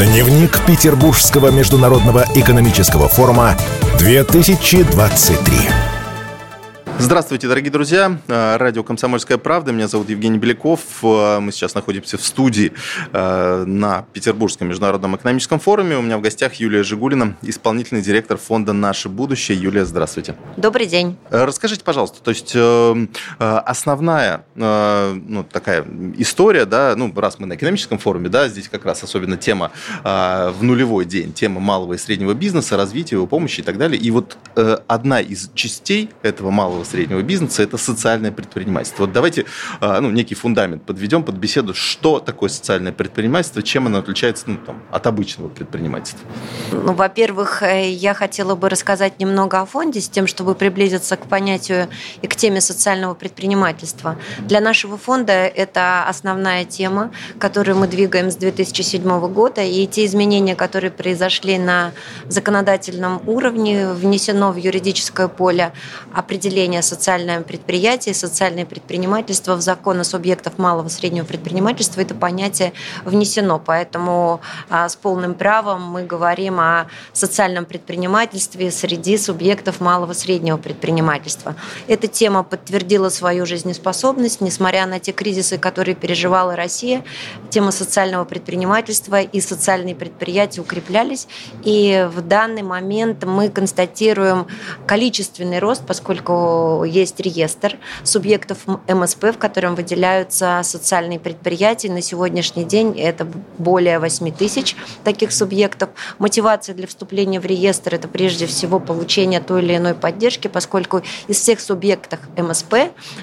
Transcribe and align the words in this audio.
Дневник 0.00 0.64
Петербургского 0.64 1.50
международного 1.50 2.24
экономического 2.34 3.06
форума 3.06 3.54
2023. 3.98 5.89
Здравствуйте, 7.00 7.48
дорогие 7.48 7.72
друзья. 7.72 8.18
А, 8.28 8.58
радио 8.58 8.82
«Комсомольская 8.84 9.38
правда». 9.38 9.72
Меня 9.72 9.88
зовут 9.88 10.10
Евгений 10.10 10.36
Беляков. 10.36 10.80
А, 11.02 11.40
мы 11.40 11.50
сейчас 11.50 11.74
находимся 11.74 12.18
в 12.18 12.22
студии 12.22 12.74
а, 13.14 13.64
на 13.64 14.04
Петербургском 14.12 14.68
международном 14.68 15.16
экономическом 15.16 15.60
форуме. 15.60 15.96
У 15.96 16.02
меня 16.02 16.18
в 16.18 16.20
гостях 16.20 16.56
Юлия 16.56 16.82
Жигулина, 16.82 17.38
исполнительный 17.40 18.02
директор 18.02 18.36
фонда 18.36 18.74
«Наше 18.74 19.08
будущее». 19.08 19.58
Юлия, 19.58 19.86
здравствуйте. 19.86 20.34
Добрый 20.58 20.84
день. 20.84 21.16
Расскажите, 21.30 21.82
пожалуйста, 21.82 22.22
то 22.22 22.32
есть 22.32 22.52
э, 22.54 23.06
основная 23.38 24.44
ну, 24.54 25.44
такая 25.50 25.86
история, 26.18 26.66
да, 26.66 26.94
ну, 26.96 27.10
раз 27.16 27.38
мы 27.38 27.46
на 27.46 27.54
экономическом 27.54 27.96
форуме, 27.96 28.28
да, 28.28 28.46
здесь 28.48 28.68
как 28.68 28.84
раз 28.84 29.02
особенно 29.02 29.38
тема 29.38 29.70
в 30.04 30.56
нулевой 30.60 31.06
день, 31.06 31.32
тема 31.32 31.60
малого 31.60 31.94
и 31.94 31.98
среднего 31.98 32.34
бизнеса, 32.34 32.76
развития 32.76 33.16
его 33.16 33.26
помощи 33.26 33.60
и 33.60 33.62
так 33.62 33.78
далее. 33.78 33.98
И 33.98 34.10
вот 34.10 34.36
э, 34.56 34.76
одна 34.86 35.20
из 35.20 35.50
частей 35.54 36.10
этого 36.22 36.50
малого 36.50 36.84
среднего 36.90 37.22
бизнеса– 37.22 37.62
это 37.64 37.78
социальное 37.78 38.32
предпринимательство. 38.32 39.04
Вот 39.04 39.12
давайте 39.12 39.46
а, 39.80 40.00
ну, 40.00 40.10
некий 40.10 40.34
фундамент 40.34 40.82
подведем 40.84 41.22
под 41.22 41.36
беседу, 41.36 41.74
что 41.74 42.20
такое 42.20 42.48
социальное 42.48 42.92
предпринимательство, 42.92 43.62
чем 43.62 43.86
оно 43.86 43.98
отличается 43.98 44.44
ну, 44.46 44.56
там, 44.56 44.82
от 44.90 45.06
обычного 45.06 45.48
предпринимательства. 45.48 46.28
Ну, 46.72 46.92
во-первых, 46.92 47.62
э, 47.62 47.90
я 47.90 48.14
хотела 48.14 48.54
бы 48.54 48.68
рассказать 48.68 49.20
немного 49.20 49.60
о 49.60 49.66
фонде 49.66 50.00
с 50.00 50.08
тем, 50.08 50.26
чтобы 50.26 50.54
приблизиться 50.54 51.16
к 51.16 51.26
понятию 51.26 51.88
и 52.22 52.26
к 52.26 52.36
теме 52.36 52.60
социального 52.60 53.14
предпринимательства. 53.14 54.16
Для 54.40 54.60
нашего 54.60 54.96
фонда 54.96 55.32
это 55.32 56.04
основная 56.08 56.64
тема, 56.64 57.10
которую 57.38 57.76
мы 57.76 57.86
двигаем 57.86 58.30
с 58.30 58.36
2007 58.36 59.02
года, 59.32 59.62
и 59.62 59.86
те 59.86 60.04
изменения, 60.06 60.56
которые 60.56 60.90
произошли 60.90 61.58
на 61.58 61.92
законодательном 62.28 63.22
уровне, 63.26 63.92
внесено 63.92 64.52
в 64.52 64.56
юридическое 64.56 65.28
поле 65.28 65.72
определение 66.12 66.79
социальное 66.82 67.40
предприятие, 67.42 68.14
социальное 68.14 68.66
предпринимательство 68.66 69.56
в 69.56 69.60
закон 69.60 70.00
о 70.00 70.04
субъектах 70.04 70.58
малого 70.58 70.88
и 70.88 70.90
среднего 70.90 71.24
предпринимательства 71.24 72.00
это 72.00 72.14
понятие 72.14 72.72
внесено. 73.04 73.60
Поэтому 73.64 74.40
а, 74.68 74.88
с 74.88 74.96
полным 74.96 75.34
правом 75.34 75.82
мы 75.82 76.04
говорим 76.04 76.60
о 76.60 76.86
социальном 77.12 77.64
предпринимательстве 77.64 78.70
среди 78.70 79.16
субъектов 79.18 79.80
малого 79.80 80.12
и 80.12 80.14
среднего 80.14 80.56
предпринимательства. 80.56 81.56
Эта 81.88 82.06
тема 82.06 82.42
подтвердила 82.42 83.08
свою 83.08 83.46
жизнеспособность, 83.46 84.40
несмотря 84.40 84.86
на 84.86 84.98
те 84.98 85.12
кризисы, 85.12 85.58
которые 85.58 85.94
переживала 85.94 86.56
Россия. 86.56 87.04
Тема 87.50 87.72
социального 87.72 88.24
предпринимательства 88.24 89.20
и 89.20 89.40
социальные 89.40 89.94
предприятия 89.94 90.60
укреплялись. 90.60 91.26
И 91.64 92.08
в 92.12 92.20
данный 92.22 92.62
момент 92.62 93.24
мы 93.24 93.48
констатируем 93.48 94.46
количественный 94.86 95.58
рост, 95.58 95.82
поскольку 95.86 96.69
есть 96.84 97.20
реестр 97.20 97.76
субъектов 98.04 98.58
МСП, 98.88 99.24
в 99.34 99.38
котором 99.38 99.74
выделяются 99.74 100.60
социальные 100.62 101.20
предприятия. 101.20 101.90
На 101.90 102.02
сегодняшний 102.02 102.64
день 102.64 102.98
это 102.98 103.26
более 103.58 103.98
8 103.98 104.32
тысяч 104.32 104.76
таких 105.04 105.32
субъектов. 105.32 105.90
Мотивация 106.18 106.74
для 106.74 106.86
вступления 106.86 107.40
в 107.40 107.46
реестр– 107.46 107.94
это 107.96 108.08
прежде 108.08 108.46
всего 108.46 108.80
получение 108.80 109.40
той 109.40 109.62
или 109.62 109.76
иной 109.76 109.94
поддержки, 109.94 110.48
поскольку 110.48 111.02
из 111.28 111.36
всех 111.36 111.60
субъектов 111.60 112.20
МСП 112.36 112.74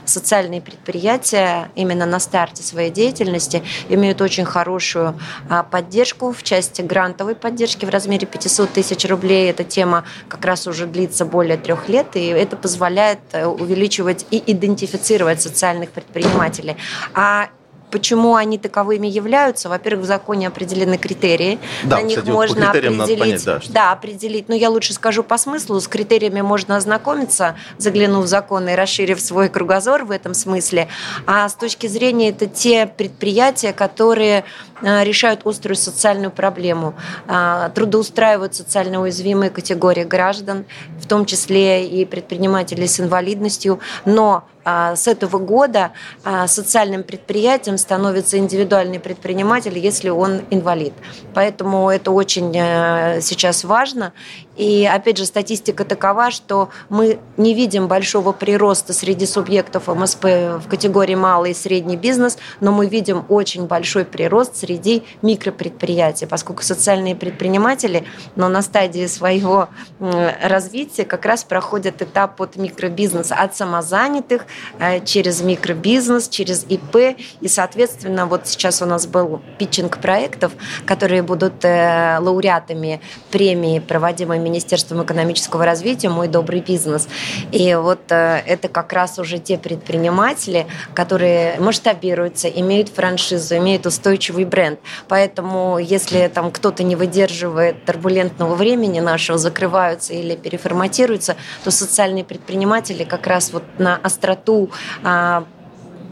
социальные 0.05 0.61
предприятия 0.61 1.71
именно 1.75 2.05
на 2.05 2.19
старте 2.19 2.63
своей 2.63 2.91
деятельности 2.91 3.63
имеют 3.89 4.21
очень 4.21 4.45
хорошую 4.45 5.19
а, 5.49 5.63
поддержку 5.63 6.31
в 6.31 6.43
части 6.43 6.81
грантовой 6.81 7.35
поддержки 7.35 7.85
в 7.85 7.89
размере 7.89 8.27
500 8.27 8.71
тысяч 8.73 9.05
рублей. 9.05 9.49
Эта 9.49 9.63
тема 9.63 10.03
как 10.27 10.45
раз 10.45 10.67
уже 10.67 10.85
длится 10.85 11.25
более 11.25 11.57
трех 11.57 11.89
лет, 11.89 12.15
и 12.15 12.25
это 12.27 12.55
позволяет 12.55 13.19
увеличивать 13.45 14.25
и 14.31 14.43
идентифицировать 14.47 15.41
социальных 15.41 15.91
предпринимателей. 15.91 16.75
А 17.13 17.49
Почему 17.89 18.35
они 18.35 18.57
таковыми 18.57 19.07
являются? 19.07 19.69
Во-первых, 19.69 20.03
в 20.03 20.07
законе 20.07 20.47
определены 20.47 20.97
критерии. 20.97 21.57
Да, 21.83 21.97
на 21.97 22.01
них 22.01 22.19
кстати, 22.19 22.33
можно 22.33 22.69
определить. 22.69 23.19
Понять, 23.19 23.45
да, 23.45 23.61
что... 23.61 23.71
да, 23.71 23.91
определить. 23.93 24.49
Но 24.49 24.55
я 24.55 24.69
лучше 24.69 24.93
скажу 24.93 25.23
по 25.23 25.37
смыслу. 25.37 25.79
С 25.79 25.87
критериями 25.87 26.41
можно 26.41 26.75
ознакомиться, 26.75 27.55
заглянув 27.77 28.25
в 28.25 28.27
закон 28.27 28.67
и 28.67 28.75
расширив 28.75 29.21
свой 29.21 29.47
кругозор 29.47 30.03
в 30.03 30.11
этом 30.11 30.33
смысле. 30.33 30.89
А 31.25 31.47
с 31.47 31.53
точки 31.53 31.87
зрения 31.87 32.29
это 32.29 32.45
те 32.47 32.87
предприятия, 32.87 33.71
которые 33.71 34.43
э, 34.81 35.03
решают 35.05 35.45
острую 35.45 35.77
социальную 35.77 36.31
проблему, 36.31 36.93
э, 37.27 37.69
трудоустраивают 37.73 38.53
социально 38.53 39.01
уязвимые 39.01 39.49
категории 39.49 40.03
граждан, 40.03 40.65
в 40.99 41.07
том 41.07 41.25
числе 41.25 41.87
и 41.87 42.03
предприниматели 42.05 42.85
с 42.85 42.99
инвалидностью, 42.99 43.79
но 44.03 44.27
а, 44.37 44.43
с 44.67 45.07
этого 45.07 45.37
года 45.37 45.91
а, 46.23 46.47
социальным 46.47 47.03
предприятием 47.03 47.77
становится 47.77 48.37
индивидуальный 48.37 48.99
предприниматель, 48.99 49.77
если 49.77 50.09
он 50.09 50.41
инвалид. 50.49 50.93
Поэтому 51.33 51.89
это 51.89 52.11
очень 52.11 52.51
э, 52.55 53.21
сейчас 53.21 53.63
важно. 53.63 54.13
И 54.57 54.85
опять 54.85 55.17
же, 55.17 55.25
статистика 55.25 55.85
такова, 55.85 56.31
что 56.31 56.69
мы 56.89 57.19
не 57.37 57.53
видим 57.53 57.87
большого 57.87 58.31
прироста 58.31 58.91
среди 58.91 59.25
субъектов 59.27 59.87
МСП 59.87 60.23
в 60.25 60.63
категории 60.67 61.15
малый 61.15 61.51
и 61.51 61.53
средний 61.53 61.95
бизнес, 61.95 62.37
но 62.59 62.71
мы 62.71 62.87
видим 62.87 63.25
очень 63.29 63.67
большой 63.67 64.03
прирост 64.03 64.57
среди 64.57 65.03
микропредприятий, 65.21 66.25
поскольку 66.25 66.63
социальные 66.63 67.15
предприниматели, 67.15 68.03
но 68.35 68.49
на 68.49 68.63
стадии 68.63 69.05
своего 69.05 69.69
развития 69.99 71.05
как 71.05 71.25
раз 71.25 71.43
проходят 71.43 72.01
этап 72.01 72.41
от 72.41 72.55
микробизнеса, 72.55 73.35
от 73.35 73.55
самозанятых 73.55 74.45
э, 74.79 75.03
через 75.05 75.41
микробизнес, 75.41 76.29
через 76.29 76.65
ИП. 76.67 77.17
И, 77.41 77.47
соответственно, 77.47 78.25
вот 78.25 78.47
сейчас 78.47 78.81
у 78.81 78.85
нас 78.85 79.05
был 79.05 79.41
питчинг 79.59 79.99
проектов, 79.99 80.53
которые 80.85 81.21
будут 81.21 81.63
э, 81.63 82.17
лауреатами 82.19 83.01
премии, 83.29 83.79
проводимой 83.79 84.39
Министерством 84.47 85.03
экономического 85.03 85.65
развития 85.65 86.09
«Мой 86.09 86.27
добрый 86.27 86.61
бизнес». 86.61 87.07
И 87.51 87.75
вот 87.75 88.11
э, 88.11 88.41
это 88.45 88.67
как 88.67 88.93
раз 88.93 89.19
уже 89.19 89.39
те 89.39 89.57
предприниматели, 89.57 90.67
которые 90.93 91.59
масштабируются, 91.59 92.47
имеют 92.47 92.89
франшизу, 92.89 93.57
имеют 93.57 93.85
устойчивый 93.85 94.45
бренд. 94.45 94.79
Поэтому 95.07 95.77
если 95.79 96.27
там 96.27 96.51
кто-то 96.51 96.83
не 96.83 96.95
выдерживает 96.95 97.85
турбулентного 97.85 98.55
времени 98.55 98.99
нашего, 98.99 99.37
закрываются 99.37 100.13
или 100.13 100.35
переформатируются, 100.35 101.35
то 101.63 101.71
социальные 101.71 102.23
предприниматели 102.23 103.03
как 103.03 103.27
раз 103.27 103.51
вот 103.51 103.63
на 103.77 103.97
остроту 103.97 104.71
а, 105.03 105.45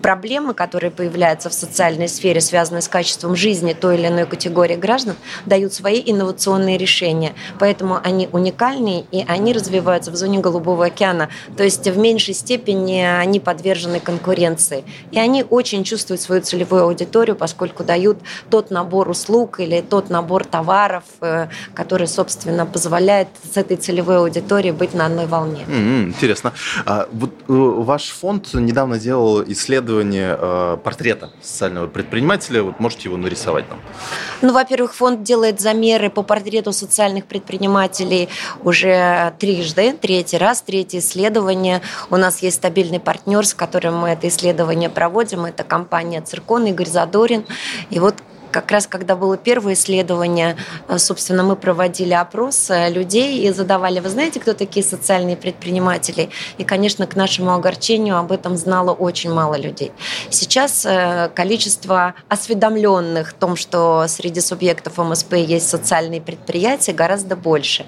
проблемы, 0.06 0.54
которые 0.54 0.92
появляются 0.92 1.50
в 1.50 1.54
социальной 1.56 2.08
сфере, 2.08 2.40
связанные 2.40 2.84
с 2.84 2.88
качеством 2.88 3.36
жизни 3.36 3.74
той 3.74 3.98
или 3.98 4.06
иной 4.06 4.28
категории 4.28 4.76
граждан, 4.76 5.16
дают 5.48 5.74
свои 5.74 6.00
инновационные 6.06 6.78
решения. 6.78 7.34
Поэтому 7.58 8.00
они 8.04 8.30
уникальные, 8.32 9.06
и 9.12 9.26
они 9.28 9.52
развиваются 9.52 10.12
в 10.12 10.16
зоне 10.16 10.38
Голубого 10.42 10.86
океана. 10.86 11.30
То 11.58 11.64
есть 11.64 11.88
в 11.88 11.98
меньшей 11.98 12.36
степени 12.36 13.02
они 13.02 13.40
подвержены 13.40 14.00
конкуренции. 14.00 14.84
И 15.10 15.18
они 15.18 15.44
очень 15.44 15.84
чувствуют 15.84 16.22
свою 16.22 16.44
целевую 16.44 16.84
аудиторию, 16.84 17.36
поскольку 17.36 17.84
дают 17.84 18.20
тот 18.52 18.70
набор 18.70 19.10
услуг 19.10 19.60
или 19.60 19.82
тот 19.82 20.12
набор 20.12 20.46
товаров, 20.46 21.06
э, 21.22 21.48
который, 21.74 22.06
собственно, 22.06 22.68
позволяет 22.68 23.30
с 23.52 23.58
этой 23.58 23.78
целевой 23.78 24.18
аудиторией 24.18 24.72
быть 24.72 24.94
на 24.94 25.08
одной 25.08 25.26
волне. 25.26 25.66
Mm-hmm, 25.68 26.04
интересно. 26.10 26.54
А, 26.86 27.08
вот 27.12 27.32
э, 27.32 27.44
ваш 27.48 28.10
фонд 28.10 28.54
недавно 28.54 29.00
делал 29.00 29.42
исследование 29.42 29.95
исследование 29.96 30.38
э, 30.40 30.78
портрета 30.84 31.30
социального 31.42 31.88
предпринимателя. 31.88 32.64
Вот 32.64 32.80
можете 32.80 33.10
его 33.10 33.18
нарисовать 33.18 33.70
нам? 33.70 33.80
Ну, 34.42 34.54
во-первых, 34.54 34.94
фонд 34.94 35.24
делает 35.24 35.60
замеры 35.60 36.10
по 36.10 36.24
портрету 36.24 36.72
социальных 36.72 37.26
предпринимателей 37.26 38.30
уже 38.64 39.34
трижды, 39.40 39.94
третий 39.94 40.38
раз, 40.38 40.62
третье 40.62 41.00
исследование. 41.00 41.82
У 42.10 42.18
нас 42.18 42.42
есть 42.44 42.58
стабильный 42.58 43.00
партнер, 43.00 43.46
с 43.46 43.54
которым 43.54 43.98
мы 43.98 44.10
это 44.10 44.28
исследование 44.28 44.90
проводим. 44.90 45.46
Это 45.46 45.64
компания 45.64 46.22
«Циркон», 46.22 46.66
Игорь 46.68 46.88
Задорин. 46.88 47.46
И 47.90 48.00
вот 48.00 48.16
как 48.56 48.72
раз 48.72 48.88
когда 48.88 49.18
было 49.18 49.36
первое 49.36 49.74
исследование, 49.74 50.56
э, 50.88 50.98
собственно, 50.98 51.44
мы 51.44 51.58
проводили 51.58 52.14
опрос 52.14 52.70
э, 52.70 52.90
людей 52.90 53.46
и 53.46 53.52
задавали, 53.52 54.00
вы 54.00 54.08
знаете, 54.08 54.40
кто 54.40 54.54
такие 54.54 54.82
социальные 54.86 55.36
предприниматели? 55.36 56.30
И, 56.58 56.64
конечно, 56.64 57.06
к 57.06 57.18
нашему 57.18 57.54
огорчению 57.54 58.18
об 58.18 58.32
этом 58.32 58.56
знало 58.56 58.92
очень 58.92 59.34
мало 59.34 59.56
людей. 59.56 59.92
Сейчас 60.30 60.86
э, 60.86 61.30
количество 61.36 62.14
осведомленных 62.30 63.32
в 63.32 63.34
том, 63.34 63.58
что 63.58 64.06
среди 64.08 64.40
субъектов 64.40 65.00
МСП 65.00 65.34
есть 65.34 65.68
социальные 65.68 66.22
предприятия, 66.22 66.94
гораздо 66.94 67.36
больше. 67.36 67.86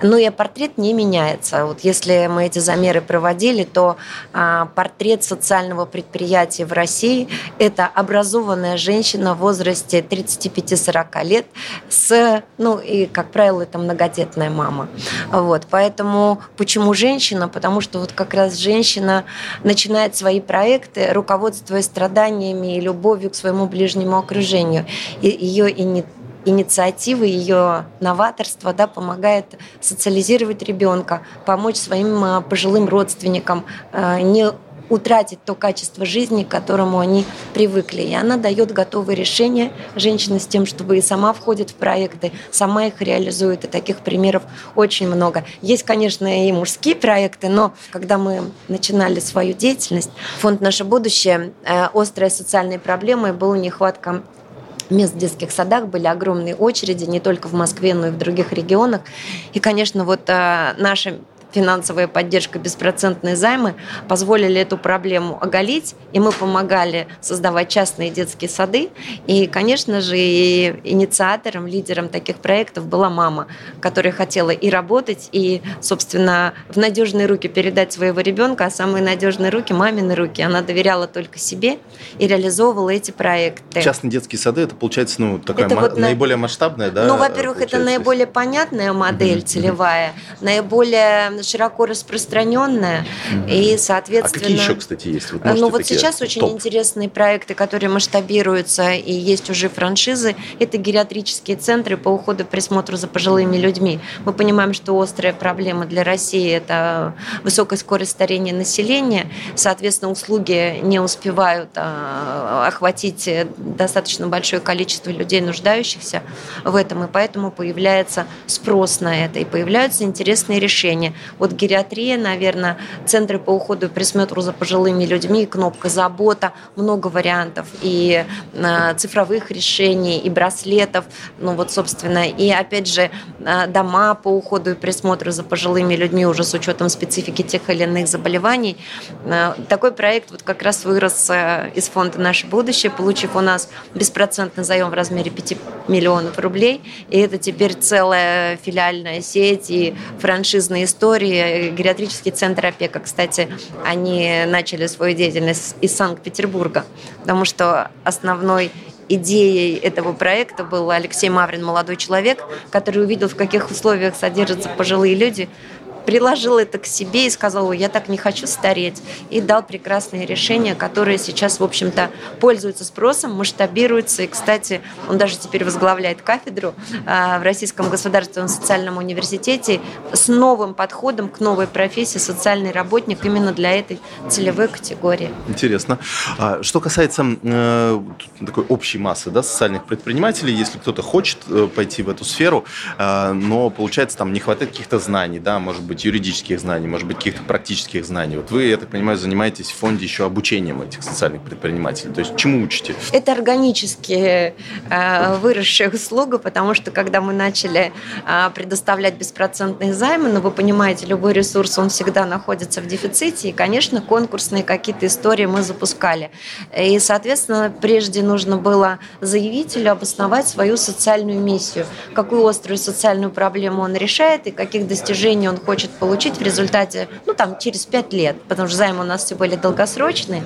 Но 0.00 0.16
и 0.16 0.30
портрет 0.30 0.78
не 0.78 0.94
меняется. 0.94 1.66
Вот 1.66 1.80
если 1.80 2.26
мы 2.28 2.46
эти 2.46 2.58
замеры 2.58 3.02
проводили, 3.02 3.64
то 3.64 3.98
а, 4.32 4.70
портрет 4.74 5.24
социального 5.24 5.84
предприятия 5.84 6.64
в 6.64 6.72
России– 6.72 7.28
это 7.58 7.84
образованная 7.86 8.78
женщина 8.78 9.34
в 9.34 9.40
возрасте 9.40 10.05
35-40 10.08 11.24
лет 11.24 11.46
с, 11.88 12.42
ну 12.58 12.78
и, 12.78 13.06
как 13.06 13.30
правило, 13.30 13.62
это 13.62 13.78
многодетная 13.78 14.50
мама. 14.50 14.88
Вот, 15.30 15.66
поэтому 15.70 16.40
почему 16.56 16.94
женщина? 16.94 17.48
Потому 17.48 17.80
что 17.80 18.00
вот 18.00 18.12
как 18.12 18.34
раз 18.34 18.54
женщина 18.54 19.24
начинает 19.64 20.16
свои 20.16 20.40
проекты, 20.40 21.12
руководствуясь 21.12 21.84
страданиями 21.84 22.76
и 22.76 22.80
любовью 22.80 23.30
к 23.30 23.34
своему 23.34 23.66
ближнему 23.66 24.16
окружению. 24.18 24.86
И 25.20 25.28
ее 25.28 25.70
и 25.70 26.04
инициатива, 26.46 27.24
ее 27.24 27.84
новаторство 28.00 28.72
да, 28.72 28.86
помогает 28.86 29.58
социализировать 29.80 30.62
ребенка, 30.62 31.22
помочь 31.44 31.76
своим 31.76 32.24
а, 32.24 32.40
пожилым 32.40 32.88
родственникам, 32.88 33.66
а, 33.92 34.20
не 34.20 34.50
утратить 34.88 35.42
то 35.44 35.54
качество 35.54 36.04
жизни, 36.04 36.44
к 36.44 36.48
которому 36.48 36.98
они 36.98 37.24
привыкли. 37.54 38.02
И 38.02 38.14
она 38.14 38.36
дает 38.36 38.72
готовые 38.72 39.16
решения 39.16 39.72
женщине 39.94 40.40
с 40.40 40.46
тем, 40.46 40.66
чтобы 40.66 40.98
и 40.98 41.02
сама 41.02 41.32
входит 41.32 41.70
в 41.70 41.74
проекты, 41.74 42.32
сама 42.50 42.86
их 42.86 43.00
реализует. 43.00 43.64
И 43.64 43.68
таких 43.68 43.98
примеров 43.98 44.42
очень 44.74 45.08
много. 45.08 45.44
Есть, 45.62 45.82
конечно, 45.82 46.46
и 46.46 46.52
мужские 46.52 46.94
проекты, 46.96 47.48
но 47.48 47.74
когда 47.90 48.18
мы 48.18 48.50
начинали 48.68 49.20
свою 49.20 49.54
деятельность, 49.54 50.10
фонд 50.38 50.60
«Наше 50.60 50.84
будущее», 50.84 51.52
э, 51.64 51.86
острая 51.92 52.30
социальная 52.30 52.78
проблема 52.78 53.32
была 53.32 53.56
нехватка 53.56 54.22
мест 54.90 55.14
в 55.14 55.18
детских 55.18 55.50
садах 55.50 55.86
были 55.86 56.06
огромные 56.06 56.54
очереди 56.54 57.04
не 57.04 57.20
только 57.20 57.48
в 57.48 57.52
Москве, 57.52 57.94
но 57.94 58.08
и 58.08 58.10
в 58.10 58.18
других 58.18 58.52
регионах. 58.52 59.02
И, 59.52 59.60
конечно, 59.60 60.04
вот 60.04 60.28
э, 60.28 60.74
наша 60.78 61.18
финансовая 61.52 62.08
поддержка, 62.08 62.58
беспроцентные 62.58 63.36
займы 63.36 63.74
позволили 64.08 64.60
эту 64.60 64.76
проблему 64.76 65.38
оголить, 65.40 65.94
и 66.12 66.20
мы 66.20 66.32
помогали 66.32 67.06
создавать 67.20 67.68
частные 67.68 68.10
детские 68.10 68.48
сады. 68.48 68.90
И, 69.26 69.46
конечно 69.46 70.00
же, 70.00 70.16
и 70.18 70.80
инициатором, 70.84 71.66
лидером 71.66 72.08
таких 72.08 72.36
проектов 72.36 72.86
была 72.86 73.10
мама, 73.10 73.46
которая 73.80 74.12
хотела 74.12 74.50
и 74.50 74.70
работать, 74.70 75.28
и, 75.32 75.62
собственно, 75.80 76.54
в 76.68 76.76
надежные 76.76 77.26
руки 77.26 77.48
передать 77.48 77.92
своего 77.92 78.20
ребенка, 78.20 78.66
а 78.66 78.70
самые 78.70 79.02
надежные 79.02 79.50
руки– 79.50 79.72
мамины 79.74 80.14
руки. 80.14 80.42
Она 80.42 80.62
доверяла 80.62 81.06
только 81.06 81.38
себе 81.38 81.78
и 82.18 82.26
реализовывала 82.26 82.90
эти 82.90 83.10
проекты. 83.10 83.82
Частные 83.82 84.10
детские 84.10 84.38
сады– 84.38 84.60
это, 84.62 84.74
получается, 84.74 85.20
ну, 85.20 85.38
такая 85.38 85.66
это 85.66 85.76
вот 85.76 85.96
наиболее 85.96 86.36
масштабная, 86.36 86.90
да? 86.90 87.06
Ну, 87.06 87.16
во-первых, 87.16 87.60
это 87.60 87.78
наиболее 87.78 88.26
понятная 88.26 88.92
модель 88.92 89.42
целевая, 89.42 90.12
наиболее 90.40 91.30
широко 91.42 91.86
распространенная. 91.86 93.06
Mm-hmm. 93.32 93.50
И, 93.50 93.78
соответственно... 93.78 94.44
А 94.44 94.48
какие 94.48 94.62
еще, 94.62 94.74
кстати, 94.74 95.08
есть? 95.08 95.32
Вот, 95.32 95.42
ну, 95.44 95.70
вот 95.70 95.86
сейчас 95.86 96.20
очень 96.20 96.40
топ? 96.40 96.52
интересные 96.52 97.08
проекты, 97.08 97.54
которые 97.54 97.90
масштабируются, 97.90 98.92
и 98.92 99.12
есть 99.12 99.50
уже 99.50 99.68
франшизы. 99.68 100.36
Это 100.58 100.76
гериатрические 100.78 101.56
центры 101.56 101.96
по 101.96 102.08
уходу 102.08 102.44
и 102.44 102.46
присмотру 102.46 102.96
за 102.96 103.06
пожилыми 103.06 103.56
людьми. 103.56 104.00
Мы 104.24 104.32
понимаем, 104.32 104.72
что 104.72 105.00
острая 105.00 105.32
проблема 105.32 105.86
для 105.86 106.04
России– 106.04 106.50
это 106.52 107.14
высокая 107.42 107.78
скорость 107.78 108.12
старения 108.12 108.54
населения. 108.54 109.30
Соответственно, 109.54 110.10
услуги 110.10 110.80
не 110.82 111.00
успевают 111.00 111.70
а, 111.76 112.66
охватить 112.66 113.28
достаточно 113.56 114.26
большое 114.26 114.60
количество 114.60 115.10
людей, 115.10 115.40
нуждающихся 115.40 116.22
в 116.64 116.74
этом, 116.74 117.04
и 117.04 117.08
поэтому 117.08 117.50
появляется 117.50 118.26
спрос 118.46 119.00
на 119.00 119.24
это, 119.24 119.38
и 119.38 119.44
появляются 119.44 120.04
интересные 120.04 120.60
решения. 120.60 121.14
Вот 121.38 121.52
гериатрия, 121.52 122.18
наверное, 122.18 122.78
центры 123.04 123.38
по 123.38 123.50
уходу 123.50 123.86
и 123.86 123.88
присмотру 123.88 124.40
за 124.40 124.52
пожилыми 124.52 125.04
людьми, 125.04 125.46
кнопка 125.46 125.88
«Забота», 125.88 126.52
много 126.76 127.08
вариантов 127.08 127.66
и 127.82 128.24
э, 128.52 128.94
цифровых 128.96 129.50
решений, 129.50 130.18
и 130.18 130.30
браслетов, 130.30 131.04
ну 131.38 131.54
вот, 131.54 131.70
собственно, 131.70 132.28
и, 132.28 132.50
опять 132.50 132.88
же, 132.88 133.10
э, 133.40 133.66
дома 133.68 134.14
по 134.14 134.28
уходу 134.28 134.72
и 134.72 134.74
присмотру 134.74 135.30
за 135.30 135.42
пожилыми 135.42 135.94
людьми 135.94 136.26
уже 136.26 136.44
с 136.44 136.54
учетом 136.54 136.88
специфики 136.88 137.42
тех 137.42 137.68
или 137.70 137.84
иных 137.84 138.08
заболеваний. 138.08 138.76
Э, 139.24 139.54
такой 139.68 139.92
проект 139.92 140.30
вот 140.30 140.42
как 140.42 140.62
раз 140.62 140.84
вырос 140.84 141.30
из 141.74 141.88
фонда 141.88 142.20
«Наше 142.20 142.46
будущее», 142.46 142.90
получив 142.90 143.36
у 143.36 143.40
нас 143.40 143.68
беспроцентный 143.94 144.64
заем 144.64 144.90
в 144.90 144.94
размере 144.94 145.30
5 145.30 145.56
миллионов 145.88 146.38
рублей, 146.38 146.82
и 147.10 147.18
это 147.18 147.38
теперь 147.38 147.74
целая 147.74 148.56
филиальная 148.56 149.20
сеть 149.20 149.70
и 149.70 149.94
франшизные 150.18 150.86
истории, 151.16 151.70
гериатрический 151.70 152.30
центр 152.30 152.66
опека, 152.66 153.00
кстати, 153.00 153.48
они 153.84 154.44
начали 154.46 154.86
свою 154.86 155.16
деятельность 155.16 155.76
из 155.80 155.96
Санкт-Петербурга, 155.96 156.84
потому 157.20 157.44
что 157.44 157.90
основной 158.04 158.70
идеей 159.08 159.76
этого 159.76 160.12
проекта 160.12 160.64
был 160.64 160.90
Алексей 160.90 161.30
Маврин, 161.30 161.64
молодой 161.64 161.96
человек, 161.96 162.44
который 162.70 163.02
увидел, 163.02 163.28
в 163.28 163.36
каких 163.36 163.70
условиях 163.70 164.14
содержатся 164.14 164.68
пожилые 164.68 165.14
люди, 165.14 165.48
приложил 166.06 166.58
это 166.58 166.78
к 166.78 166.86
себе 166.86 167.26
и 167.26 167.30
сказал, 167.30 167.72
я 167.72 167.88
так 167.88 168.08
не 168.08 168.16
хочу 168.16 168.46
стареть, 168.46 169.02
и 169.28 169.40
дал 169.40 169.62
прекрасные 169.62 170.24
решения, 170.24 170.74
которые 170.74 171.18
сейчас, 171.18 171.60
в 171.60 171.64
общем-то, 171.64 172.10
пользуются 172.40 172.84
спросом, 172.84 173.32
масштабируются. 173.32 174.22
И, 174.22 174.26
кстати, 174.26 174.80
он 175.08 175.18
даже 175.18 175.36
теперь 175.36 175.64
возглавляет 175.64 176.22
кафедру 176.22 176.74
а, 177.06 177.38
в 177.38 177.42
Российском 177.42 177.90
государственном 177.90 178.48
социальном 178.48 178.98
университете 178.98 179.80
с 180.12 180.28
новым 180.28 180.74
подходом 180.74 181.28
к 181.28 181.40
новой 181.40 181.66
профессии 181.66 182.18
социальный 182.18 182.70
работник 182.70 183.24
именно 183.24 183.52
для 183.52 183.72
этой 183.72 184.00
целевой 184.30 184.68
категории. 184.68 185.30
Интересно. 185.48 185.98
А, 186.38 186.62
что 186.62 186.80
касается 186.80 187.24
э, 187.42 188.00
такой 188.44 188.64
общей 188.68 188.98
массы 188.98 189.30
да, 189.30 189.42
социальных 189.42 189.84
предпринимателей, 189.84 190.54
если 190.54 190.78
кто-то 190.78 191.02
хочет 191.02 191.38
э, 191.48 191.68
пойти 191.74 192.02
в 192.02 192.08
эту 192.08 192.24
сферу, 192.24 192.64
э, 192.98 193.32
но 193.32 193.70
получается 193.70 194.16
там 194.18 194.32
не 194.32 194.40
хватает 194.40 194.70
каких-то 194.70 194.98
знаний, 194.98 195.40
да, 195.40 195.58
может 195.58 195.82
быть, 195.82 195.95
быть, 195.96 196.04
юридических 196.04 196.60
знаний, 196.60 196.86
может 196.86 197.06
быть, 197.06 197.16
каких-то 197.16 197.42
практических 197.42 198.04
знаний. 198.04 198.36
Вот 198.36 198.50
вы, 198.50 198.64
я 198.64 198.76
так 198.76 198.90
понимаю, 198.90 199.18
занимаетесь 199.18 199.70
в 199.70 199.76
фонде 199.76 200.04
еще 200.04 200.24
обучением 200.24 200.82
этих 200.82 201.02
социальных 201.02 201.42
предпринимателей. 201.42 202.12
То 202.12 202.20
есть 202.20 202.36
чему 202.36 202.62
учите? 202.62 202.94
Это 203.12 203.32
органически 203.32 204.54
э, 204.90 205.36
выросшая 205.38 205.90
услуга, 205.90 206.38
потому 206.38 206.74
что 206.74 206.90
когда 206.90 207.20
мы 207.20 207.32
начали 207.32 207.92
э, 208.26 208.50
предоставлять 208.54 209.14
беспроцентные 209.14 209.94
займы, 209.94 210.28
ну, 210.28 210.40
вы 210.40 210.50
понимаете, 210.50 211.06
любой 211.06 211.32
ресурс, 211.32 211.78
он 211.78 211.88
всегда 211.88 212.26
находится 212.26 212.80
в 212.80 212.86
дефиците, 212.86 213.48
и, 213.48 213.52
конечно, 213.52 214.00
конкурсные 214.00 214.62
какие-то 214.62 215.06
истории 215.06 215.46
мы 215.46 215.62
запускали. 215.62 216.30
И, 216.78 216.98
соответственно, 216.98 217.72
прежде 217.80 218.22
нужно 218.22 218.58
было 218.58 218.98
заявителю 219.20 219.92
обосновать 219.92 220.46
свою 220.46 220.76
социальную 220.76 221.40
миссию, 221.40 221.86
какую 222.14 222.46
острую 222.46 222.78
социальную 222.78 223.30
проблему 223.30 223.82
он 223.82 223.94
решает 223.94 224.46
и 224.46 224.50
каких 224.50 224.86
достижений 224.86 225.48
он 225.48 225.56
хочет 225.56 225.85
хочет 225.86 225.98
получить 225.98 226.38
в 226.38 226.42
результате, 226.42 227.08
ну, 227.26 227.34
там, 227.34 227.58
через 227.58 227.86
5 227.86 228.12
лет, 228.12 228.42
потому 228.48 228.68
что 228.68 228.76
займы 228.78 229.00
у 229.00 229.06
нас 229.06 229.24
все 229.24 229.34
были 229.34 229.56
долгосрочные. 229.56 230.42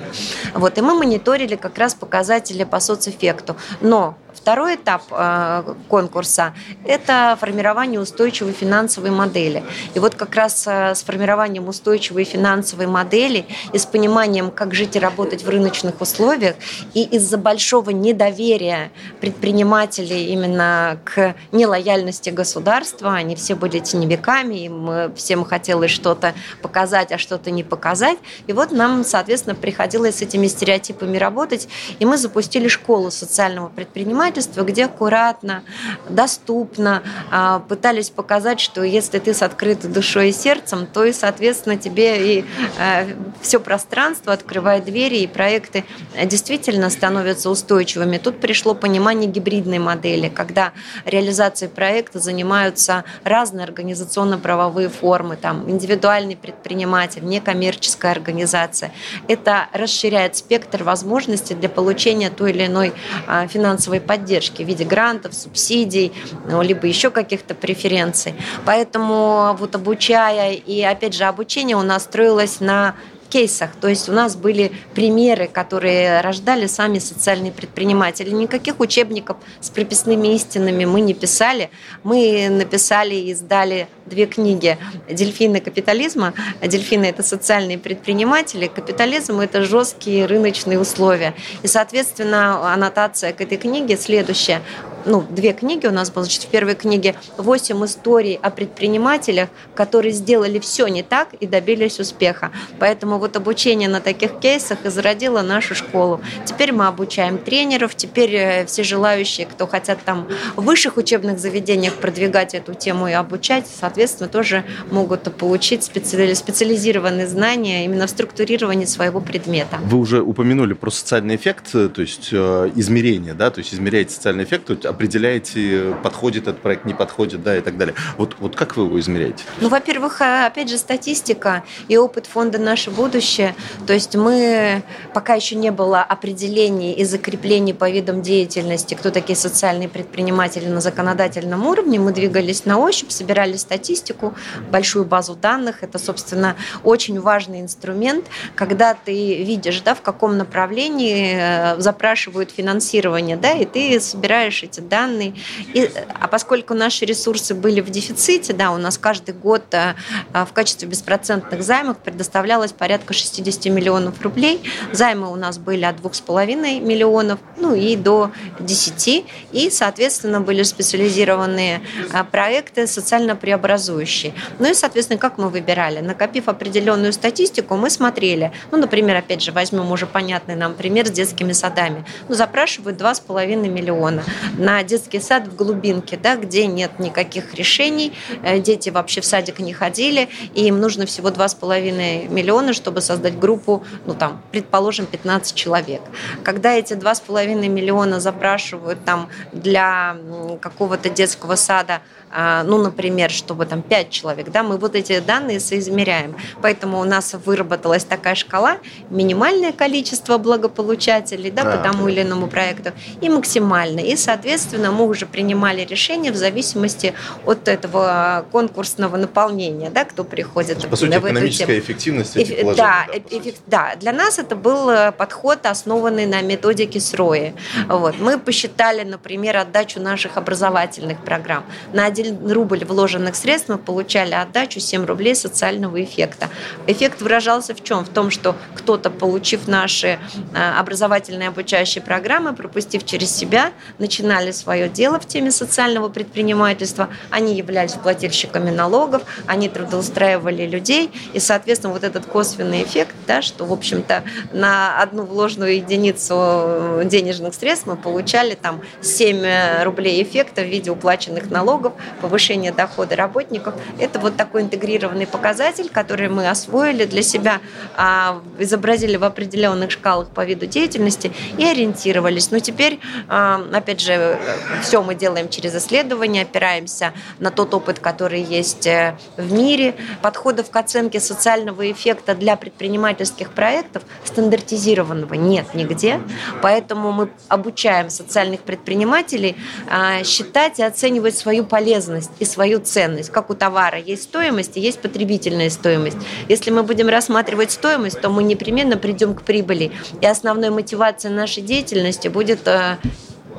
Вот, 0.53 0.77
и 0.77 0.81
мы 0.81 0.93
мониторили 0.93 1.55
как 1.55 1.77
раз 1.77 1.93
показатели 1.95 2.63
по 2.63 2.79
соцэффекту. 2.79 3.55
Но 3.81 4.15
Второй 4.33 4.75
этап 4.75 5.03
э, 5.11 5.75
конкурса– 5.89 6.53
это 6.85 7.37
формирование 7.39 7.99
устойчивой 7.99 8.53
финансовой 8.53 9.11
модели. 9.11 9.63
И 9.93 9.99
вот 9.99 10.15
как 10.15 10.35
раз 10.35 10.65
э, 10.67 10.95
с 10.95 11.03
формированием 11.03 11.67
устойчивой 11.67 12.23
финансовой 12.23 12.87
модели 12.87 13.45
и 13.73 13.77
с 13.77 13.85
пониманием, 13.85 14.49
как 14.49 14.73
жить 14.73 14.95
и 14.95 14.99
работать 14.99 15.43
в 15.43 15.49
рыночных 15.49 15.99
условиях, 15.99 16.55
и 16.93 17.03
из-за 17.03 17.37
большого 17.37 17.89
недоверия 17.89 18.91
предпринимателей 19.19 20.27
именно 20.27 20.97
к 21.03 21.35
нелояльности 21.51 22.29
государства, 22.29 23.13
они 23.13 23.35
все 23.35 23.55
были 23.55 23.79
теневиками, 23.79 24.65
им 24.65 25.13
всем 25.15 25.43
хотелось 25.43 25.91
что-то 25.91 26.33
показать, 26.61 27.11
а 27.11 27.17
что-то 27.17 27.51
не 27.51 27.63
показать. 27.63 28.17
И 28.47 28.53
вот 28.53 28.71
нам, 28.71 29.03
соответственно, 29.03 29.55
приходилось 29.55 30.19
с 30.19 30.21
этими 30.21 30.47
стереотипами 30.47 31.17
работать, 31.17 31.67
и 31.99 32.05
мы 32.05 32.17
запустили 32.17 32.69
школу 32.69 33.11
социального 33.11 33.67
предпринимательства, 33.67 34.20
предпринимательства, 34.21 34.63
где 34.63 34.85
аккуратно, 34.85 35.63
доступно 36.09 37.01
а, 37.31 37.59
пытались 37.59 38.09
показать, 38.09 38.59
что 38.59 38.83
если 38.83 39.17
ты 39.19 39.33
с 39.33 39.41
открытой 39.41 39.89
душой 39.89 40.29
и 40.29 40.31
сердцем, 40.31 40.85
то 40.85 41.03
и, 41.03 41.11
соответственно, 41.11 41.77
тебе 41.77 42.37
и 42.39 42.45
а, 42.79 43.07
все 43.41 43.59
пространство 43.59 44.33
открывает 44.33 44.85
двери, 44.85 45.17
и 45.17 45.27
проекты 45.27 45.85
действительно 46.25 46.89
становятся 46.89 47.49
устойчивыми. 47.49 48.17
Тут 48.17 48.39
пришло 48.39 48.75
понимание 48.75 49.29
гибридной 49.29 49.79
модели, 49.79 50.29
когда 50.29 50.73
реализацией 51.05 51.71
проекта 51.71 52.19
занимаются 52.19 53.03
разные 53.23 53.63
организационно-правовые 53.63 54.89
формы, 54.89 55.35
там, 55.35 55.69
индивидуальный 55.69 56.35
предприниматель, 56.35 57.25
некоммерческая 57.25 58.11
организация. 58.11 58.91
Это 59.27 59.67
расширяет 59.73 60.35
спектр 60.35 60.83
возможностей 60.83 61.55
для 61.55 61.69
получения 61.69 62.29
той 62.29 62.51
или 62.51 62.67
иной 62.67 62.93
а, 63.27 63.47
финансовой 63.47 63.99
поддержки 64.11 64.61
в 64.61 64.67
виде 64.67 64.83
грантов, 64.83 65.33
субсидий, 65.33 66.11
ну, 66.49 66.61
либо 66.61 66.85
еще 66.85 67.11
каких-то 67.11 67.55
преференций. 67.55 68.33
Поэтому 68.65 69.55
вот 69.57 69.73
обучая, 69.73 70.51
и 70.51 70.81
опять 70.81 71.13
же 71.13 71.23
обучение 71.23 71.77
у 71.77 71.81
нас 71.81 72.03
строилось 72.03 72.59
на 72.59 72.95
кейсах. 73.31 73.71
То 73.79 73.87
есть 73.87 74.09
у 74.09 74.11
нас 74.11 74.35
были 74.35 74.71
примеры, 74.93 75.47
которые 75.47 76.21
рождали 76.21 76.67
сами 76.67 76.99
социальные 76.99 77.51
предприниматели. 77.51 78.29
Никаких 78.29 78.79
учебников 78.79 79.37
с 79.59 79.69
прописными 79.69 80.35
истинами 80.35 80.85
мы 80.85 81.01
не 81.01 81.13
писали. 81.13 81.69
Мы 82.03 82.49
написали 82.49 83.15
и 83.15 83.31
издали 83.31 83.87
две 84.05 84.25
книги 84.25 84.77
«Дельфины 85.09 85.61
капитализма». 85.61 86.33
Дельфины– 86.61 87.05
это 87.05 87.23
социальные 87.23 87.77
предприниматели, 87.77 88.67
капитализм– 88.67 89.39
это 89.41 89.63
жесткие 89.63 90.25
рыночные 90.25 90.79
условия. 90.79 91.33
И, 91.63 91.67
соответственно, 91.67 92.73
аннотация 92.73 93.31
к 93.31 93.41
этой 93.41 93.57
книге 93.57 93.97
следующая 93.97 94.61
ну, 95.05 95.25
две 95.29 95.53
книги 95.53 95.87
у 95.87 95.91
нас 95.91 96.11
было. 96.11 96.23
Значит, 96.23 96.43
в 96.43 96.47
первой 96.47 96.75
книге 96.75 97.15
восемь 97.37 97.83
историй 97.85 98.39
о 98.41 98.49
предпринимателях, 98.49 99.49
которые 99.75 100.11
сделали 100.11 100.59
все 100.59 100.87
не 100.87 101.03
так 101.03 101.33
и 101.33 101.47
добились 101.47 101.99
успеха. 101.99 102.51
Поэтому 102.79 103.17
вот 103.17 103.35
обучение 103.35 103.89
на 103.89 104.01
таких 104.01 104.39
кейсах 104.39 104.79
изродило 104.85 105.41
нашу 105.41 105.75
школу. 105.75 106.21
Теперь 106.45 106.71
мы 106.71 106.87
обучаем 106.87 107.37
тренеров, 107.37 107.95
теперь 107.95 108.35
э, 108.35 108.65
все 108.65 108.83
желающие, 108.83 109.45
кто 109.47 109.67
хотят 109.67 109.99
там 110.03 110.27
в 110.55 110.63
высших 110.63 110.97
учебных 110.97 111.39
заведениях 111.39 111.95
продвигать 111.95 112.53
эту 112.53 112.73
тему 112.73 113.07
и 113.07 113.13
обучать, 113.13 113.67
соответственно, 113.67 114.29
тоже 114.29 114.63
могут 114.91 115.23
получить 115.35 115.83
специализированные 115.83 117.27
знания 117.27 117.85
именно 117.85 118.07
в 118.07 118.09
структурировании 118.09 118.85
своего 118.85 119.21
предмета. 119.21 119.79
Вы 119.83 119.97
уже 119.97 120.21
упомянули 120.21 120.73
про 120.73 120.89
социальный 120.91 121.35
эффект, 121.35 121.73
э, 121.73 121.89
то 121.89 122.01
есть 122.01 122.29
э, 122.31 122.71
измерение, 122.75 123.33
да, 123.33 123.49
то 123.51 123.59
есть 123.59 123.73
измеряете 123.73 124.13
социальный 124.13 124.43
эффект, 124.43 124.85
определяете, 124.91 125.95
подходит 126.03 126.43
этот 126.43 126.61
проект, 126.61 126.85
не 126.85 126.93
подходит, 126.93 127.43
да, 127.43 127.57
и 127.57 127.61
так 127.61 127.77
далее. 127.77 127.95
Вот, 128.17 128.35
вот 128.39 128.55
как 128.55 128.77
вы 128.77 128.85
его 128.85 128.99
измеряете? 128.99 129.43
Ну, 129.59 129.69
во-первых, 129.69 130.21
э, 130.21 130.45
опять 130.45 130.69
же, 130.69 130.77
статистика 130.77 131.63
и 131.87 131.97
опыт 131.97 132.27
фонда 132.27 132.57
«Наше 132.59 132.91
будущее». 132.91 133.55
То 133.87 133.93
есть 133.93 134.15
мы, 134.15 134.83
пока 135.13 135.35
еще 135.35 135.55
не 135.55 135.71
было 135.71 136.01
определений 136.01 136.93
и 136.93 137.03
закреплений 137.05 137.73
по 137.73 137.89
видам 137.89 138.21
деятельности, 138.21 138.93
кто 138.93 139.09
такие 139.09 139.35
социальные 139.35 139.89
предприниматели 139.89 140.67
на 140.67 140.81
законодательном 140.81 141.65
уровне, 141.65 141.99
мы 141.99 142.11
двигались 142.11 142.65
на 142.65 142.77
ощупь, 142.77 143.11
собирали 143.11 143.55
статистику, 143.57 144.35
большую 144.69 145.05
базу 145.05 145.35
данных. 145.35 145.83
Это, 145.83 145.97
собственно, 145.97 146.55
очень 146.83 147.19
важный 147.19 147.61
инструмент, 147.61 148.25
когда 148.55 148.93
ты 148.93 149.43
видишь, 149.43 149.81
да, 149.81 149.95
в 149.95 150.01
каком 150.01 150.37
направлении 150.37 151.35
э, 151.37 151.79
запрашивают 151.79 152.51
финансирование, 152.51 153.37
да, 153.37 153.53
и 153.53 153.65
ты 153.65 153.99
собираешь 153.99 154.63
эти 154.63 154.80
данные. 154.87 155.33
И, 155.73 155.89
а 156.19 156.27
поскольку 156.27 156.73
наши 156.73 157.05
ресурсы 157.05 157.53
были 157.53 157.81
в 157.81 157.89
дефиците, 157.89 158.53
да, 158.53 158.71
у 158.71 158.77
нас 158.77 158.97
каждый 158.97 159.33
год 159.33 159.63
э, 159.71 159.95
в 160.33 160.53
качестве 160.53 160.87
беспроцентных 160.87 161.63
займов 161.63 161.97
предоставлялось 161.97 162.71
порядка 162.71 163.13
60 163.13 163.65
миллионов 163.65 164.21
рублей. 164.21 164.61
Займы 164.91 165.31
у 165.31 165.35
нас 165.35 165.57
были 165.57 165.83
от 165.83 165.97
2,5 165.97 166.79
миллионов, 166.79 167.39
ну 167.57 167.73
и 167.75 167.95
до 167.95 168.31
10. 168.59 169.25
И, 169.51 169.69
соответственно, 169.69 170.41
были 170.41 170.63
специализированные 170.63 171.81
э, 172.13 172.23
проекты 172.23 172.87
социально 172.87 173.35
преобразующие. 173.35 174.33
Ну 174.59 174.69
и, 174.69 174.73
соответственно, 174.73 175.19
как 175.19 175.37
мы 175.37 175.49
выбирали? 175.49 175.99
Накопив 175.99 176.47
определенную 176.47 177.13
статистику, 177.13 177.75
мы 177.75 177.89
смотрели, 177.89 178.51
ну, 178.71 178.77
например, 178.77 179.17
опять 179.17 179.41
же, 179.41 179.51
возьмем 179.51 179.91
уже 179.91 180.05
понятный 180.05 180.55
нам 180.55 180.73
пример 180.73 181.07
с 181.07 181.11
детскими 181.11 181.51
садами. 181.51 182.05
Ну, 182.27 182.35
запрашивают 182.35 182.99
2,5 182.99 183.67
миллиона 183.67 184.23
на 184.57 184.70
детский 184.83 185.19
сад 185.19 185.47
в 185.47 185.55
глубинке, 185.55 186.17
да, 186.17 186.35
где 186.35 186.67
нет 186.67 186.99
никаких 186.99 187.53
решений, 187.55 188.13
э, 188.43 188.59
дети 188.59 188.89
вообще 188.89 189.21
в 189.21 189.25
садик 189.25 189.59
не 189.59 189.73
ходили, 189.73 190.29
и 190.53 190.67
им 190.67 190.79
нужно 190.79 191.05
всего 191.05 191.29
2,5 191.29 192.27
миллиона, 192.29 192.73
чтобы 192.73 193.01
создать 193.01 193.37
группу, 193.37 193.83
ну 194.05 194.13
там, 194.13 194.41
предположим, 194.51 195.05
15 195.05 195.55
человек. 195.55 196.01
Когда 196.43 196.73
эти 196.73 196.93
2,5 196.93 197.67
миллиона 197.67 198.19
запрашивают 198.19 199.03
там 199.05 199.29
для 199.51 200.17
какого-то 200.61 201.09
детского 201.09 201.55
сада 201.55 202.01
ну, 202.33 202.77
например, 202.77 203.31
чтобы 203.31 203.65
там 203.65 203.81
5 203.81 204.09
человек, 204.09 204.51
да, 204.51 204.63
мы 204.63 204.77
вот 204.77 204.95
эти 204.95 205.19
данные 205.19 205.59
соизмеряем. 205.59 206.35
Поэтому 206.61 206.99
у 206.99 207.03
нас 207.03 207.35
выработалась 207.45 208.03
такая 208.03 208.35
шкала, 208.35 208.77
минимальное 209.09 209.71
количество 209.71 210.37
благополучателей, 210.37 211.51
да, 211.51 211.63
да 211.63 211.77
по 211.77 211.83
тому 211.83 212.07
или 212.07 212.21
иному 212.21 212.47
проекту, 212.47 212.91
и 213.21 213.29
максимальное. 213.29 214.03
И, 214.03 214.15
соответственно, 214.15 214.91
мы 214.91 215.07
уже 215.07 215.25
принимали 215.25 215.81
решение 215.81 216.31
в 216.31 216.35
зависимости 216.35 217.13
от 217.45 217.67
этого 217.67 218.45
конкурсного 218.51 219.17
наполнения, 219.17 219.89
да, 219.89 220.05
кто 220.05 220.23
приходит. 220.23 220.87
По 220.89 220.95
сути, 220.95 221.17
экономическая 221.17 221.79
эффективность 221.79 222.35
этих 222.35 222.59
Эф, 222.59 222.75
да, 222.75 223.05
да, 223.07 223.37
эффект, 223.37 223.61
да, 223.67 223.95
для 223.95 224.11
нас 224.11 224.39
это 224.39 224.55
был 224.55 224.89
э, 224.89 225.11
подход, 225.11 225.65
основанный 225.65 226.25
на 226.25 226.41
методике 226.41 226.99
СРОИ. 226.99 227.53
Вот. 227.87 228.15
Мы 228.19 228.37
посчитали, 228.37 229.03
например, 229.03 229.57
отдачу 229.57 229.99
наших 229.99 230.37
образовательных 230.37 231.23
программ. 231.23 231.63
На 231.93 232.09
один 232.21 232.37
1 232.37 232.51
рубль 232.51 232.85
вложенных 232.85 233.35
средств 233.35 233.69
мы 233.69 233.77
получали 233.77 234.33
отдачу 234.33 234.79
7 234.79 235.05
рублей 235.05 235.35
социального 235.35 236.01
эффекта. 236.03 236.49
Эффект 236.87 237.21
выражался 237.21 237.75
в 237.75 237.83
чем? 237.83 238.05
В 238.05 238.09
том, 238.09 238.31
что 238.31 238.55
кто-то, 238.75 239.09
получив 239.09 239.67
наши 239.67 240.19
э, 240.53 240.79
образовательные 240.79 241.49
обучающие 241.49 242.01
программы, 242.01 242.53
пропустив 242.53 243.05
через 243.05 243.35
себя, 243.35 243.71
начинали 243.99 244.51
свое 244.51 244.87
дело 244.89 245.19
в 245.19 245.27
теме 245.27 245.51
социального 245.51 246.09
предпринимательства, 246.09 247.09
они 247.29 247.55
являлись 247.55 247.93
плательщиками 247.93 248.69
налогов, 248.69 249.23
они 249.47 249.69
трудоустраивали 249.69 250.65
людей, 250.65 251.11
и, 251.33 251.39
соответственно, 251.39 251.93
вот 251.93 252.03
этот 252.03 252.25
косвенный 252.25 252.83
эффект, 252.83 253.15
да, 253.27 253.41
что, 253.41 253.65
в 253.65 253.73
общем-то, 253.73 254.23
на 254.53 255.01
одну 255.01 255.23
вложенную 255.23 255.75
единицу 255.75 257.01
денежных 257.05 257.53
средств 257.53 257.87
мы 257.87 257.95
получали 257.95 258.55
там 258.55 258.81
7 259.01 259.37
э, 259.37 259.83
рублей 259.83 260.21
эффекта 260.23 260.61
в 260.61 260.65
виде 260.65 260.91
уплаченных 260.91 261.49
налогов, 261.49 261.93
повышения 262.19 262.71
дохода 262.71 263.15
работников. 263.15 263.75
Это 263.99 264.19
вот 264.19 264.35
такой 264.35 264.63
интегрированный 264.63 265.27
показатель, 265.27 265.89
который 265.89 266.29
мы 266.29 266.49
освоили 266.49 267.05
для 267.05 267.21
себя, 267.21 267.61
а, 267.95 268.41
изобразили 268.59 269.17
в 269.17 269.23
определенных 269.23 269.91
шкалах 269.91 270.29
по 270.29 270.45
виду 270.45 270.65
деятельности 270.65 271.31
и 271.57 271.65
ориентировались. 271.65 272.51
Но 272.51 272.59
теперь, 272.59 272.99
а, 273.27 273.63
опять 273.73 274.01
же, 274.01 274.37
все 274.81 275.01
мы 275.01 275.15
делаем 275.15 275.49
через 275.49 275.75
исследования, 275.75 276.43
опираемся 276.43 277.13
на 277.39 277.51
тот 277.51 277.73
опыт, 277.73 277.99
который 277.99 278.41
есть 278.41 278.87
э, 278.87 279.15
в 279.37 279.51
мире. 279.51 279.95
Подходов 280.21 280.69
к 280.69 280.75
оценке 280.75 281.19
социального 281.19 281.91
эффекта 281.91 282.35
для 282.35 282.55
предпринимательских 282.55 283.51
проектов 283.51 284.03
стандартизированного 284.25 285.33
нет 285.35 285.73
нигде. 285.73 286.19
Поэтому 286.61 287.11
мы 287.11 287.29
обучаем 287.47 288.09
социальных 288.09 288.61
предпринимателей 288.61 289.55
а, 289.89 290.23
считать 290.23 290.79
и 290.79 290.83
оценивать 290.83 291.37
свою 291.37 291.63
полезность 291.63 292.00
полезность 292.01 292.31
и 292.39 292.45
свою 292.45 292.79
ценность. 292.79 293.29
Как 293.29 293.49
у 293.49 293.53
товара 293.53 293.99
есть 293.99 294.23
стоимость 294.23 294.77
и 294.77 294.79
есть 294.79 294.99
потребительная 294.99 295.69
стоимость. 295.69 296.17
Если 296.49 296.71
мы 296.71 296.83
будем 296.83 297.09
рассматривать 297.09 297.71
стоимость, 297.71 298.21
то 298.21 298.29
мы 298.29 298.43
непременно 298.43 298.97
придем 298.97 299.33
к 299.35 299.43
прибыли. 299.43 299.91
И 300.21 300.25
основной 300.25 300.69
мотивацией 300.69 301.33
нашей 301.33 301.63
деятельности 301.63 302.27
будет 302.27 302.67
э, 302.67 302.97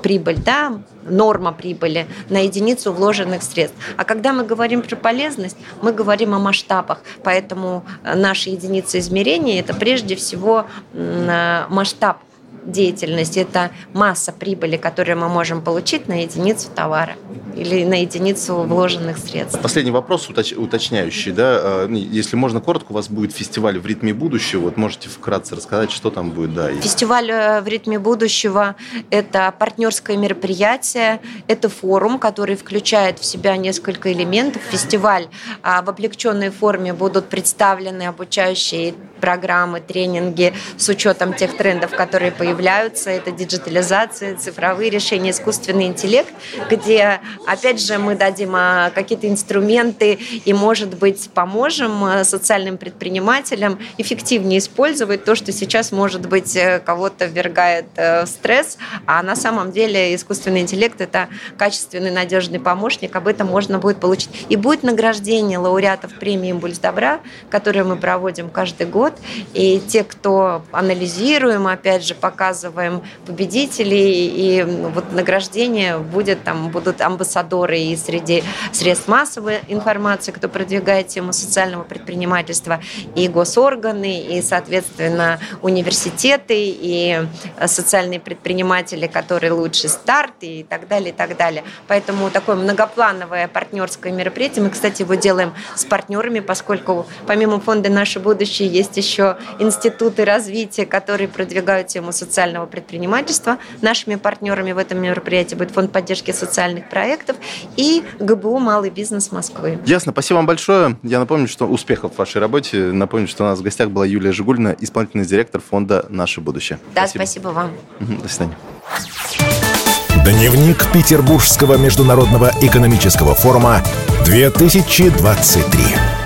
прибыль, 0.02 0.38
да, 0.44 0.80
норма 1.08 1.52
прибыли 1.52 2.06
на 2.30 2.44
единицу 2.44 2.92
вложенных 2.92 3.42
средств. 3.42 3.76
А 3.96 4.04
когда 4.04 4.32
мы 4.32 4.44
говорим 4.44 4.82
про 4.82 4.96
полезность, 4.96 5.56
мы 5.82 5.92
говорим 5.92 6.34
о 6.34 6.38
масштабах. 6.38 7.02
Поэтому 7.22 7.84
э, 8.04 8.14
наша 8.16 8.50
единица 8.50 8.98
измерения– 8.98 9.60
это 9.62 9.74
прежде 9.74 10.14
всего 10.16 10.66
э, 10.94 11.64
масштаб 11.68 12.16
деятельности– 12.64 13.38
это 13.40 13.70
масса 13.92 14.32
прибыли, 14.32 14.76
которую 14.76 15.18
мы 15.18 15.28
можем 15.28 15.62
получить 15.62 16.08
на 16.08 16.22
единицу 16.22 16.68
товара 16.74 17.16
или 17.56 17.84
на 17.84 18.00
единицу 18.00 18.62
вложенных 18.62 19.18
средств. 19.18 19.60
Последний 19.60 19.90
вопрос 19.90 20.28
уточ- 20.28 20.54
уточняющий. 20.54 21.32
Да? 21.32 21.60
А, 21.60 21.86
ну, 21.88 21.96
если 21.96 22.36
можно 22.36 22.60
коротко, 22.60 22.92
у 22.92 22.94
вас 22.94 23.08
будет 23.08 23.32
фестиваль 23.32 23.78
«В 23.78 23.86
ритме 23.86 24.14
будущего». 24.14 24.62
Вот 24.62 24.76
можете 24.76 25.08
вкратце 25.08 25.56
рассказать, 25.56 25.90
что 25.90 26.10
там 26.10 26.30
будет? 26.30 26.54
Да, 26.54 26.72
Фестиваль 26.72 27.30
э, 27.30 27.60
«В 27.60 27.68
ритме 27.68 27.98
будущего»– 27.98 28.76
это 29.10 29.52
партнерское 29.58 30.16
мероприятие, 30.16 31.20
это 31.46 31.68
форум, 31.68 32.18
который 32.18 32.56
включает 32.56 33.18
в 33.18 33.24
себя 33.24 33.56
несколько 33.56 34.12
элементов. 34.12 34.62
Фестиваль 34.70 35.28
а, 35.62 35.82
в 35.82 35.90
облегченной 35.90 36.50
форме 36.50 36.92
будут 36.92 37.26
представлены 37.28 38.04
обучающие 38.04 38.94
программы, 39.22 39.80
тренинги 39.80 40.52
с 40.76 40.88
учетом 40.88 41.32
тех 41.32 41.56
трендов, 41.56 41.92
которые 41.92 42.32
появляются. 42.32 43.08
Это 43.08 43.30
диджитализация, 43.30 44.36
цифровые 44.36 44.90
решения, 44.90 45.30
искусственный 45.30 45.86
интеллект, 45.86 46.34
где, 46.68 47.20
опять 47.46 47.80
же, 47.80 47.98
мы 47.98 48.16
дадим 48.16 48.54
а, 48.56 48.90
какие-то 48.90 49.28
инструменты 49.28 50.18
и, 50.44 50.52
может 50.52 50.98
быть, 50.98 51.30
поможем 51.32 52.02
а, 52.04 52.24
социальным 52.24 52.76
предпринимателям 52.78 53.78
эффективнее 53.96 54.58
использовать 54.58 55.24
то, 55.24 55.36
что 55.36 55.52
сейчас, 55.52 55.92
может 55.92 56.28
быть, 56.28 56.56
э, 56.56 56.80
кого-то 56.80 57.26
ввергает 57.26 57.86
э, 57.94 58.24
в 58.24 58.26
стресс, 58.26 58.76
а 59.06 59.22
на 59.22 59.36
самом 59.36 59.70
деле 59.70 60.14
искусственный 60.16 60.62
интеллект– 60.62 61.00
это 61.00 61.28
качественный, 61.56 62.10
надежный 62.10 62.58
помощник, 62.58 63.14
об 63.14 63.28
этом 63.28 63.46
можно 63.46 63.78
будет 63.78 64.00
получить. 64.00 64.30
И 64.48 64.56
будет 64.56 64.82
награждение 64.82 65.58
лауреатов 65.58 66.12
премии 66.18 66.50
«Импульс 66.50 66.78
добра», 66.78 67.20
которые 67.50 67.84
мы 67.84 67.96
проводим 67.96 68.50
каждый 68.50 68.86
год. 68.86 69.11
И 69.54 69.80
те, 69.80 70.04
кто 70.04 70.62
анализируем, 70.72 71.66
опять 71.66 72.04
же, 72.04 72.14
показываем 72.14 73.02
победителей, 73.26 74.26
и 74.26 74.62
вот 74.62 75.12
награждение 75.12 75.98
будет, 75.98 76.44
там 76.44 76.70
будут 76.70 77.00
амбассадоры 77.00 77.78
и 77.78 77.96
среди 77.96 78.42
средств 78.72 79.08
массовой 79.08 79.60
информации, 79.68 80.32
кто 80.32 80.48
продвигает 80.48 81.08
тему 81.08 81.32
социального 81.32 81.82
предпринимательства, 81.82 82.80
и 83.14 83.28
госорганы, 83.28 84.20
и, 84.20 84.42
соответственно, 84.42 85.38
университеты, 85.62 86.54
и 86.56 87.26
социальные 87.66 88.20
предприниматели, 88.20 89.06
которые 89.06 89.52
лучший 89.52 89.90
старт, 89.90 90.32
и 90.40 90.64
так 90.68 90.88
далее, 90.88 91.10
и 91.10 91.12
так 91.12 91.36
далее. 91.36 91.64
Поэтому 91.88 92.30
такое 92.30 92.56
многоплановое 92.56 93.48
партнерское 93.48 94.12
мероприятие. 94.12 94.64
Мы, 94.64 94.70
кстати, 94.70 95.02
его 95.02 95.14
делаем 95.14 95.54
с 95.74 95.84
партнерами, 95.84 96.40
поскольку 96.40 97.06
помимо 97.26 97.60
фонда 97.60 97.88
«Наше 97.90 98.20
будущее» 98.20 98.68
есть 98.68 98.96
еще 99.02 99.36
институты 99.58 100.24
развития, 100.24 100.86
которые 100.86 101.28
продвигают 101.28 101.88
тему 101.88 102.12
социального 102.12 102.66
предпринимательства. 102.66 103.58
Нашими 103.80 104.14
партнерами 104.14 104.72
в 104.72 104.78
этом 104.78 105.00
мероприятии 105.00 105.54
будет 105.54 105.72
фонд 105.72 105.92
поддержки 105.92 106.30
социальных 106.30 106.88
проектов 106.88 107.36
и 107.76 108.04
ГБУ 108.20 108.58
«Малый 108.58 108.90
бизнес 108.90 109.32
Москвы». 109.32 109.78
Ясно. 109.84 110.12
Спасибо 110.12 110.36
вам 110.36 110.46
большое. 110.46 110.96
Я 111.02 111.18
напомню, 111.18 111.48
что 111.48 111.66
успехов 111.66 112.14
в 112.14 112.18
вашей 112.18 112.40
работе. 112.40 112.78
Напомню, 112.78 113.28
что 113.28 113.44
у 113.44 113.46
нас 113.46 113.58
в 113.58 113.62
гостях 113.62 113.90
была 113.90 114.06
Юлия 114.06 114.32
Жигульна, 114.32 114.76
исполнительный 114.78 115.26
директор 115.26 115.60
фонда 115.60 116.06
«Наше 116.08 116.40
будущее». 116.40 116.78
Да, 116.94 117.06
спасибо, 117.06 117.22
спасибо 117.24 117.48
вам. 117.48 117.72
До 118.00 118.28
свидания. 118.28 118.56
Дневник 120.24 120.90
Петербургского 120.92 121.76
международного 121.76 122.52
экономического 122.60 123.34
форума 123.34 123.82
2023. 124.24 126.21